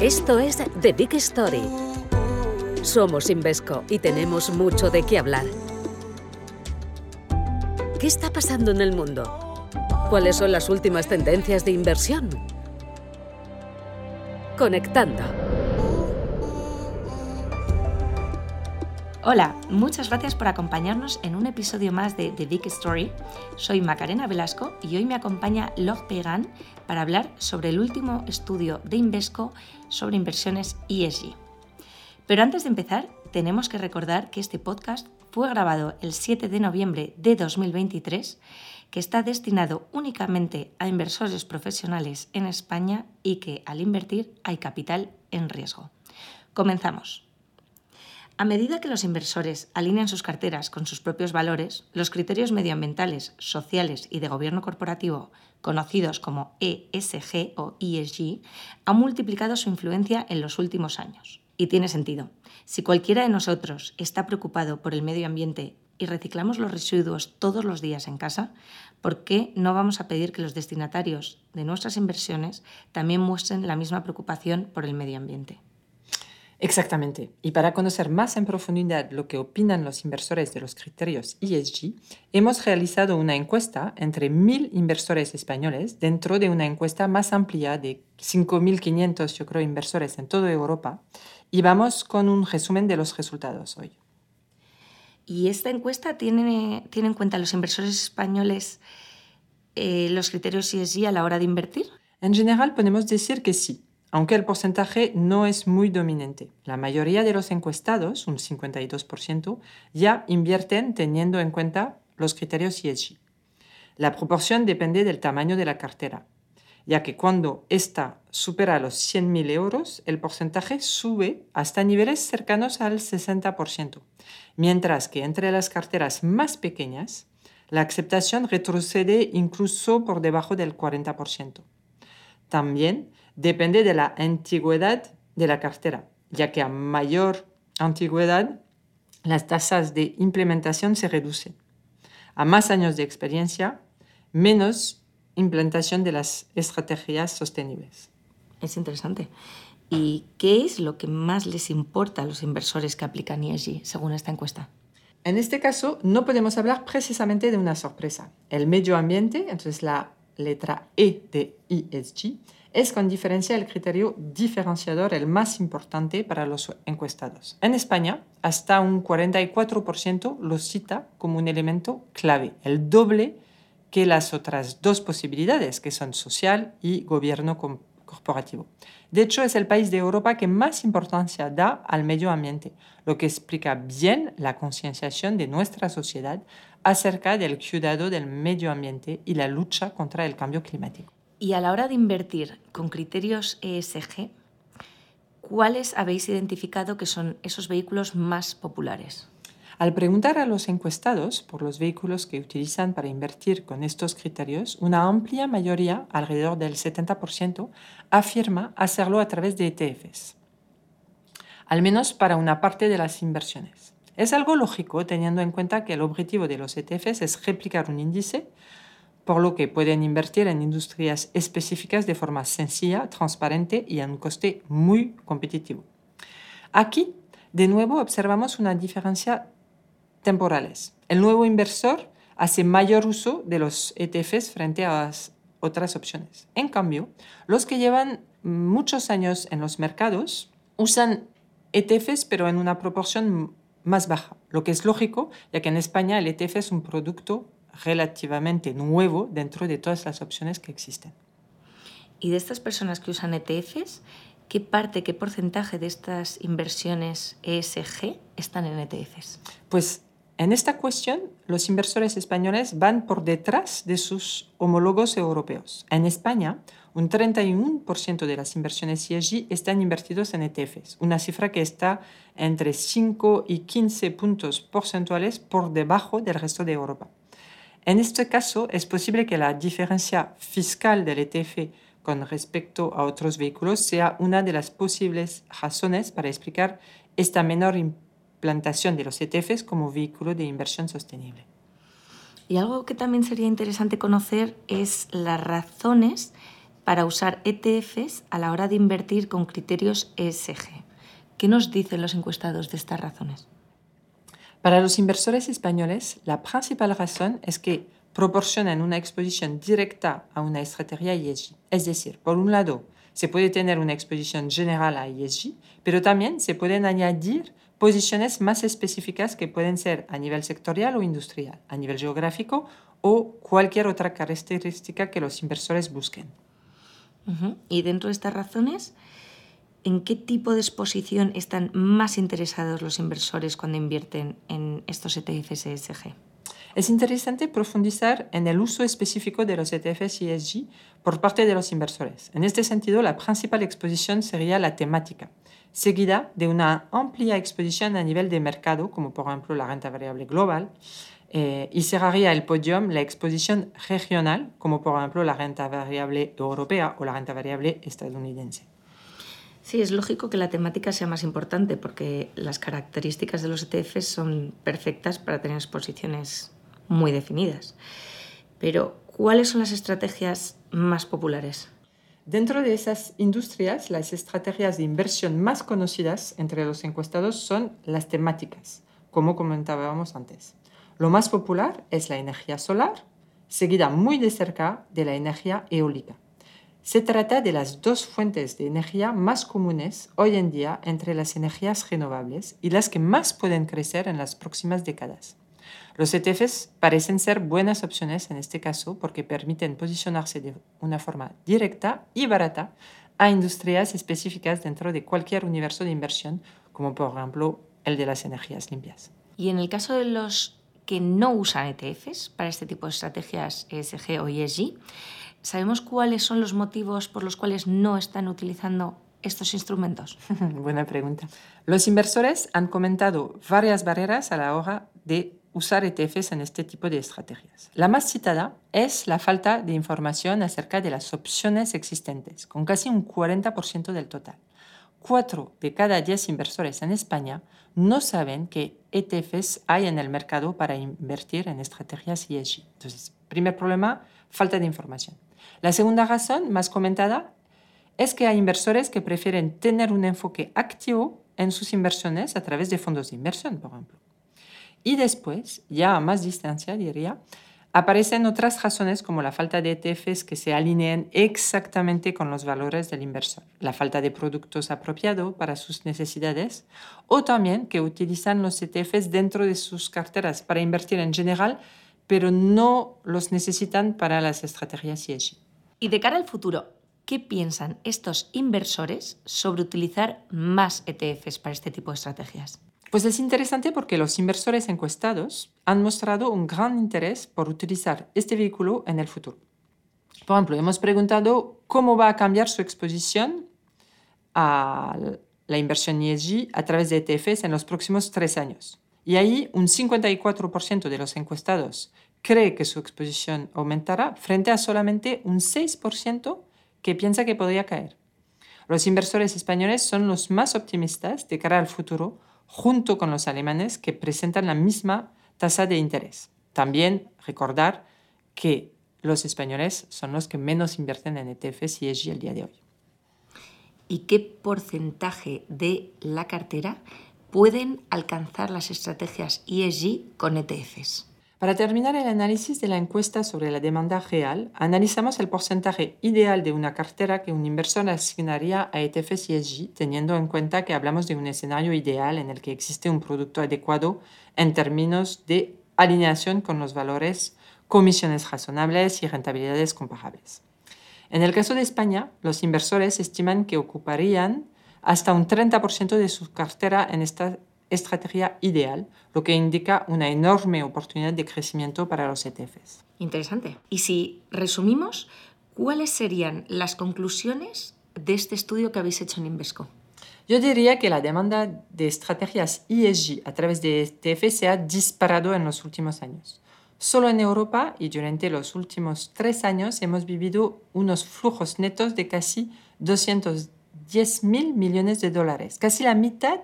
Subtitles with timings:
[0.00, 1.68] Esto es The Big Story.
[2.82, 5.44] Somos Invesco y tenemos mucho de qué hablar.
[7.98, 9.68] ¿Qué está pasando en el mundo?
[10.08, 12.30] ¿Cuáles son las últimas tendencias de inversión?
[14.56, 15.24] Conectando.
[19.24, 23.10] Hola, muchas gracias por acompañarnos en un episodio más de The Big Story.
[23.56, 26.46] Soy Macarena Velasco y hoy me acompaña Log Pegan
[26.86, 29.52] para hablar sobre el último estudio de Invesco
[29.88, 31.34] sobre inversiones ESG.
[32.26, 36.60] Pero antes de empezar, tenemos que recordar que este podcast fue grabado el 7 de
[36.60, 38.38] noviembre de 2023,
[38.90, 45.10] que está destinado únicamente a inversores profesionales en España y que al invertir hay capital
[45.30, 45.90] en riesgo.
[46.54, 47.27] Comenzamos.
[48.40, 53.34] A medida que los inversores alinean sus carteras con sus propios valores, los criterios medioambientales,
[53.38, 58.40] sociales y de gobierno corporativo, conocidos como ESG o ESG,
[58.84, 61.40] han multiplicado su influencia en los últimos años.
[61.56, 62.30] Y tiene sentido.
[62.64, 67.64] Si cualquiera de nosotros está preocupado por el medio ambiente y reciclamos los residuos todos
[67.64, 68.52] los días en casa,
[69.00, 73.74] ¿por qué no vamos a pedir que los destinatarios de nuestras inversiones también muestren la
[73.74, 75.58] misma preocupación por el medio ambiente?
[76.60, 77.30] Exactamente.
[77.40, 81.94] Y para conocer más en profundidad lo que opinan los inversores de los criterios ESG,
[82.32, 88.02] hemos realizado una encuesta entre mil inversores españoles dentro de una encuesta más amplia de
[88.18, 91.00] 5.500, yo creo, inversores en toda Europa.
[91.52, 93.92] Y vamos con un resumen de los resultados hoy.
[95.26, 98.80] ¿Y esta encuesta tiene, tiene en cuenta los inversores españoles
[99.76, 101.86] eh, los criterios ESG a la hora de invertir?
[102.20, 106.48] En general, podemos decir que sí aunque el porcentaje no es muy dominante.
[106.64, 109.58] La mayoría de los encuestados, un 52%,
[109.92, 113.18] ya invierten teniendo en cuenta los criterios ESG.
[113.96, 116.26] La proporción depende del tamaño de la cartera,
[116.86, 123.00] ya que cuando ésta supera los 100.000 euros, el porcentaje sube hasta niveles cercanos al
[123.00, 124.00] 60%,
[124.56, 127.26] mientras que entre las carteras más pequeñas,
[127.68, 131.60] la aceptación retrocede incluso por debajo del 40%.
[132.48, 137.46] También depende de la antigüedad de la cartera, ya que a mayor
[137.78, 138.60] antigüedad
[139.22, 141.54] las tasas de implementación se reducen.
[142.34, 143.80] A más años de experiencia,
[144.32, 145.04] menos
[145.36, 148.10] implantación de las estrategias sostenibles.
[148.60, 149.28] Es interesante.
[149.88, 154.12] ¿Y qué es lo que más les importa a los inversores que aplican ESG, según
[154.12, 154.68] esta encuesta?
[155.22, 158.32] En este caso, no podemos hablar precisamente de una sorpresa.
[158.50, 162.38] El medio ambiente, entonces la letra E de ESG,
[162.72, 167.58] es con diferencia el criterio diferenciador el más importante para los encuestados.
[167.60, 173.36] En España, hasta un 44% lo cita como un elemento clave, el doble
[173.90, 177.56] que las otras dos posibilidades, que son social y gobierno
[178.04, 178.66] corporativo.
[179.10, 182.74] De hecho, es el país de Europa que más importancia da al medio ambiente,
[183.06, 186.42] lo que explica bien la concienciación de nuestra sociedad
[186.88, 191.12] acerca del cuidado del medio ambiente y la lucha contra el cambio climático.
[191.38, 194.30] Y a la hora de invertir con criterios ESG,
[195.42, 199.28] ¿cuáles habéis identificado que son esos vehículos más populares?
[199.78, 204.78] Al preguntar a los encuestados por los vehículos que utilizan para invertir con estos criterios,
[204.80, 207.68] una amplia mayoría, alrededor del 70%,
[208.08, 210.36] afirma hacerlo a través de ETFs,
[211.66, 213.97] al menos para una parte de las inversiones.
[214.18, 218.00] Es algo lógico teniendo en cuenta que el objetivo de los ETFs es replicar un
[218.00, 218.48] índice
[219.24, 224.16] por lo que pueden invertir en industrias específicas de forma sencilla, transparente y a un
[224.16, 225.84] coste muy competitivo.
[226.72, 227.14] Aquí,
[227.52, 229.46] de nuevo, observamos una diferencia
[230.22, 230.96] temporales.
[231.06, 235.12] El nuevo inversor hace mayor uso de los ETFs frente a
[235.60, 236.48] otras opciones.
[236.56, 237.08] En cambio,
[237.46, 241.28] los que llevan muchos años en los mercados usan
[241.72, 246.18] ETFs pero en una proporción más baja, lo que es lógico, ya que en España
[246.18, 247.50] el ETF es un producto
[247.84, 251.12] relativamente nuevo dentro de todas las opciones que existen.
[252.20, 254.02] Y de estas personas que usan ETFs,
[254.48, 259.40] ¿qué parte, qué porcentaje de estas inversiones ESG están en ETFs?
[259.68, 260.02] Pues
[260.38, 265.84] en esta cuestión, los inversores españoles van por detrás de sus homólogos europeos.
[265.90, 266.58] En España,
[266.98, 272.00] un 31% de las inversiones ESG están invertidos en ETFs, una cifra que está
[272.34, 277.06] entre 5 y 15 puntos porcentuales por debajo del resto de Europa.
[277.84, 281.70] En este caso, es posible que la diferencia fiscal del ETF
[282.02, 286.80] con respecto a otros vehículos sea una de las posibles razones para explicar
[287.16, 291.46] esta menor implantación de los ETFs como vehículo de inversión sostenible.
[292.48, 296.32] Y algo que también sería interesante conocer es las razones
[296.88, 300.86] para usar ETFs a la hora de invertir con criterios ESG.
[301.36, 303.46] ¿Qué nos dicen los encuestados de estas razones?
[304.62, 310.62] Para los inversores españoles, la principal razón es que proporcionan una exposición directa a una
[310.62, 311.56] estrategia ESG.
[311.70, 316.40] Es decir, por un lado, se puede tener una exposición general a ESG, pero también
[316.40, 321.76] se pueden añadir posiciones más específicas que pueden ser a nivel sectorial o industrial, a
[321.76, 322.64] nivel geográfico
[323.02, 326.47] o cualquier otra característica que los inversores busquen.
[327.68, 328.94] Y dentro de estas razones,
[329.84, 335.66] ¿en qué tipo de exposición están más interesados los inversores cuando invierten en estos ETFs
[335.66, 336.14] ESG?
[336.74, 340.66] Es interesante profundizar en el uso específico de los ETFs ESG
[341.02, 342.30] por parte de los inversores.
[342.34, 345.30] En este sentido, la principal exposición sería la temática,
[345.72, 350.24] seguida de una amplia exposición a nivel de mercado, como por ejemplo la renta variable
[350.24, 350.70] global,
[351.30, 356.96] eh, y cerraría el podium la exposición regional, como por ejemplo la renta variable europea
[356.98, 358.66] o la renta variable estadounidense.
[359.62, 364.08] Sí, es lógico que la temática sea más importante porque las características de los ETFs
[364.08, 366.52] son perfectas para tener exposiciones
[366.88, 367.74] muy definidas.
[368.58, 371.68] Pero, ¿cuáles son las estrategias más populares?
[372.24, 378.08] Dentro de esas industrias, las estrategias de inversión más conocidas entre los encuestados son las
[378.08, 380.54] temáticas, como comentábamos antes.
[380.98, 383.04] Lo más popular es la energía solar,
[383.46, 386.16] seguida muy de cerca de la energía eólica.
[386.82, 391.36] Se trata de las dos fuentes de energía más comunes hoy en día entre las
[391.36, 395.36] energías renovables y las que más pueden crecer en las próximas décadas.
[395.96, 401.32] Los ETFs parecen ser buenas opciones en este caso porque permiten posicionarse de una forma
[401.46, 402.72] directa y barata
[403.18, 406.42] a industrias específicas dentro de cualquier universo de inversión,
[406.72, 409.12] como por ejemplo el de las energías limpias.
[409.36, 410.57] Y en el caso de los
[410.88, 414.72] que no usan ETFs para este tipo de estrategias ESG o ESG,
[415.42, 420.18] ¿Sabemos cuáles son los motivos por los cuales no están utilizando estos instrumentos?
[420.52, 421.28] Buena pregunta.
[421.64, 426.90] Los inversores han comentado varias barreras a la hora de usar ETFs en este tipo
[426.90, 427.70] de estrategias.
[427.74, 432.88] La más citada es la falta de información acerca de las opciones existentes, con casi
[432.88, 434.36] un 40% del total.
[435.00, 437.42] Cuatro de cada diez inversores en España
[437.74, 442.64] no saben qué ETFs hay en el mercado para invertir en estrategias ESG.
[442.74, 445.16] Entonces, primer problema, falta de información.
[445.60, 447.32] La segunda razón, más comentada,
[447.96, 452.70] es que hay inversores que prefieren tener un enfoque activo en sus inversiones a través
[452.70, 453.98] de fondos de inversión, por ejemplo.
[454.84, 457.18] Y después, ya a más distancia, diría,
[457.72, 462.90] aparecen otras razones como la falta de ETFs que se alineen exactamente con los valores
[462.90, 466.64] del inversor, la falta de productos apropiados para sus necesidades
[467.06, 471.58] o también que utilizan los ETFs dentro de sus carteras para invertir en general,
[472.06, 475.36] pero no los necesitan para las estrategias ESG.
[475.78, 476.72] Y de cara al futuro,
[477.04, 482.60] ¿qué piensan estos inversores sobre utilizar más ETFs para este tipo de estrategias?
[482.90, 488.34] Pues es interesante porque los inversores encuestados han mostrado un gran interés por utilizar este
[488.34, 489.38] vehículo en el futuro.
[490.26, 493.46] Por ejemplo, hemos preguntado cómo va a cambiar su exposición
[494.34, 494.96] a
[495.46, 498.80] la inversión ESG a través de ETFs en los próximos tres años.
[499.04, 501.92] Y ahí un 54% de los encuestados
[502.22, 506.42] cree que su exposición aumentará frente a solamente un 6%
[506.82, 507.96] que piensa que podría caer.
[508.66, 512.18] Los inversores españoles son los más optimistas de cara al futuro,
[512.48, 516.30] junto con los alemanes que presentan la misma tasa de interés.
[516.52, 517.86] También recordar
[518.34, 522.44] que los españoles son los que menos invierten en ETFs y ESG el día de
[522.44, 522.62] hoy.
[523.86, 526.82] ¿Y qué porcentaje de la cartera
[527.30, 531.07] pueden alcanzar las estrategias ESG con ETFs?
[531.38, 536.42] Para terminar el análisis de la encuesta sobre la demanda real, analizamos el porcentaje ideal
[536.42, 541.06] de una cartera que un inversor asignaría a ETFs ESG, teniendo en cuenta que hablamos
[541.06, 544.00] de un escenario ideal en el que existe un producto adecuado
[544.34, 547.36] en términos de alineación con los valores,
[547.68, 550.42] comisiones razonables y rentabilidades comparables.
[551.08, 554.46] En el caso de España, los inversores estiman que ocuparían
[554.82, 557.38] hasta un 30% de su cartera en esta
[557.70, 562.84] estrategia ideal, lo que indica una enorme oportunidad de crecimiento para los ETFs.
[562.98, 563.56] Interesante.
[563.68, 565.08] Y si resumimos,
[565.54, 569.68] ¿cuáles serían las conclusiones de este estudio que habéis hecho en Invesco?
[570.28, 575.34] Yo diría que la demanda de estrategias ESG a través de ETFs se ha disparado
[575.34, 576.42] en los últimos años.
[576.78, 582.08] Solo en Europa y durante los últimos tres años hemos vivido unos flujos netos de
[582.08, 586.40] casi 210 mil millones de dólares, casi la mitad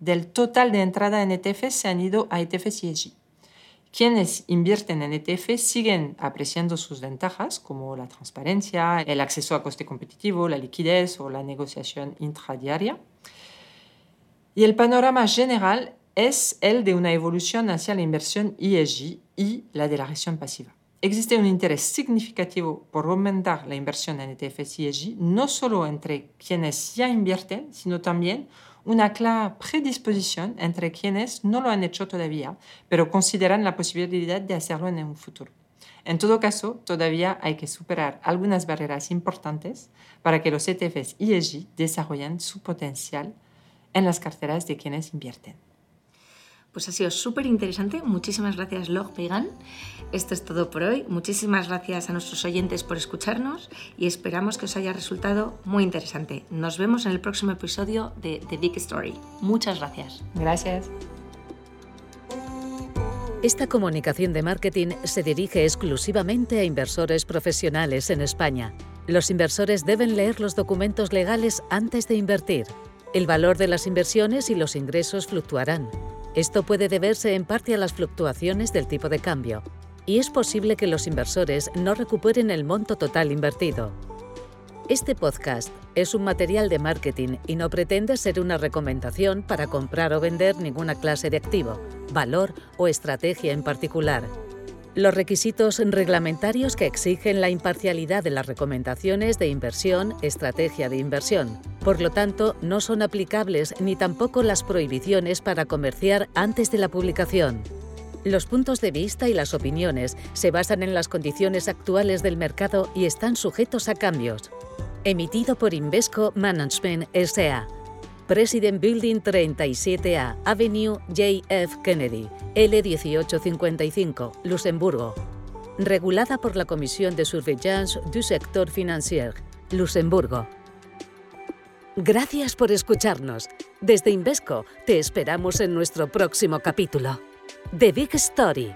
[0.00, 3.12] del total de entrada en ETFs se han ido a ETFs ESG.
[3.96, 9.86] Quienes invierten en ETF siguen apreciando sus ventajas como la transparencia, el acceso a coste
[9.86, 12.98] competitivo, la liquidez o la negociación intradiaria.
[14.54, 19.88] Y el panorama general es el de una evolución hacia la inversión ESG y la
[19.88, 20.74] de la gestión pasiva.
[21.00, 26.96] Existe un interés significativo por aumentar la inversión en ETFs ESG, no solo entre quienes
[26.96, 28.48] ya invierten, sino también
[28.86, 32.56] una clara predisposición entre quienes no lo han hecho todavía,
[32.88, 35.52] pero consideran la posibilidad de hacerlo en un futuro.
[36.04, 39.90] En todo caso, todavía hay que superar algunas barreras importantes
[40.22, 43.34] para que los ETFs ESG desarrollen su potencial
[43.92, 45.65] en las carteras de quienes invierten.
[46.76, 48.02] Pues ha sido súper interesante.
[48.04, 49.48] Muchísimas gracias, Log Pegan.
[50.12, 51.06] Esto es todo por hoy.
[51.08, 56.44] Muchísimas gracias a nuestros oyentes por escucharnos y esperamos que os haya resultado muy interesante.
[56.50, 59.14] Nos vemos en el próximo episodio de The Big Story.
[59.40, 60.22] Muchas gracias.
[60.34, 60.90] Gracias.
[63.42, 68.74] Esta comunicación de marketing se dirige exclusivamente a inversores profesionales en España.
[69.06, 72.66] Los inversores deben leer los documentos legales antes de invertir.
[73.14, 75.88] El valor de las inversiones y los ingresos fluctuarán.
[76.36, 79.62] Esto puede deberse en parte a las fluctuaciones del tipo de cambio,
[80.04, 83.90] y es posible que los inversores no recuperen el monto total invertido.
[84.90, 90.12] Este podcast es un material de marketing y no pretende ser una recomendación para comprar
[90.12, 91.80] o vender ninguna clase de activo,
[92.12, 94.22] valor o estrategia en particular.
[94.96, 101.60] Los requisitos reglamentarios que exigen la imparcialidad de las recomendaciones de inversión, estrategia de inversión.
[101.84, 106.88] Por lo tanto, no son aplicables ni tampoco las prohibiciones para comerciar antes de la
[106.88, 107.62] publicación.
[108.24, 112.90] Los puntos de vista y las opiniones se basan en las condiciones actuales del mercado
[112.94, 114.50] y están sujetos a cambios.
[115.04, 117.68] Emitido por Invesco Management S.A.
[118.26, 121.78] President Building 37A, Avenue J.F.
[121.84, 125.14] Kennedy, L1855, Luxemburgo.
[125.78, 129.34] Regulada por la Comisión de Surveillance du Sector Financier,
[129.70, 130.48] Luxemburgo.
[131.94, 133.48] Gracias por escucharnos.
[133.80, 137.20] Desde Invesco te esperamos en nuestro próximo capítulo.
[137.78, 138.74] The Big Story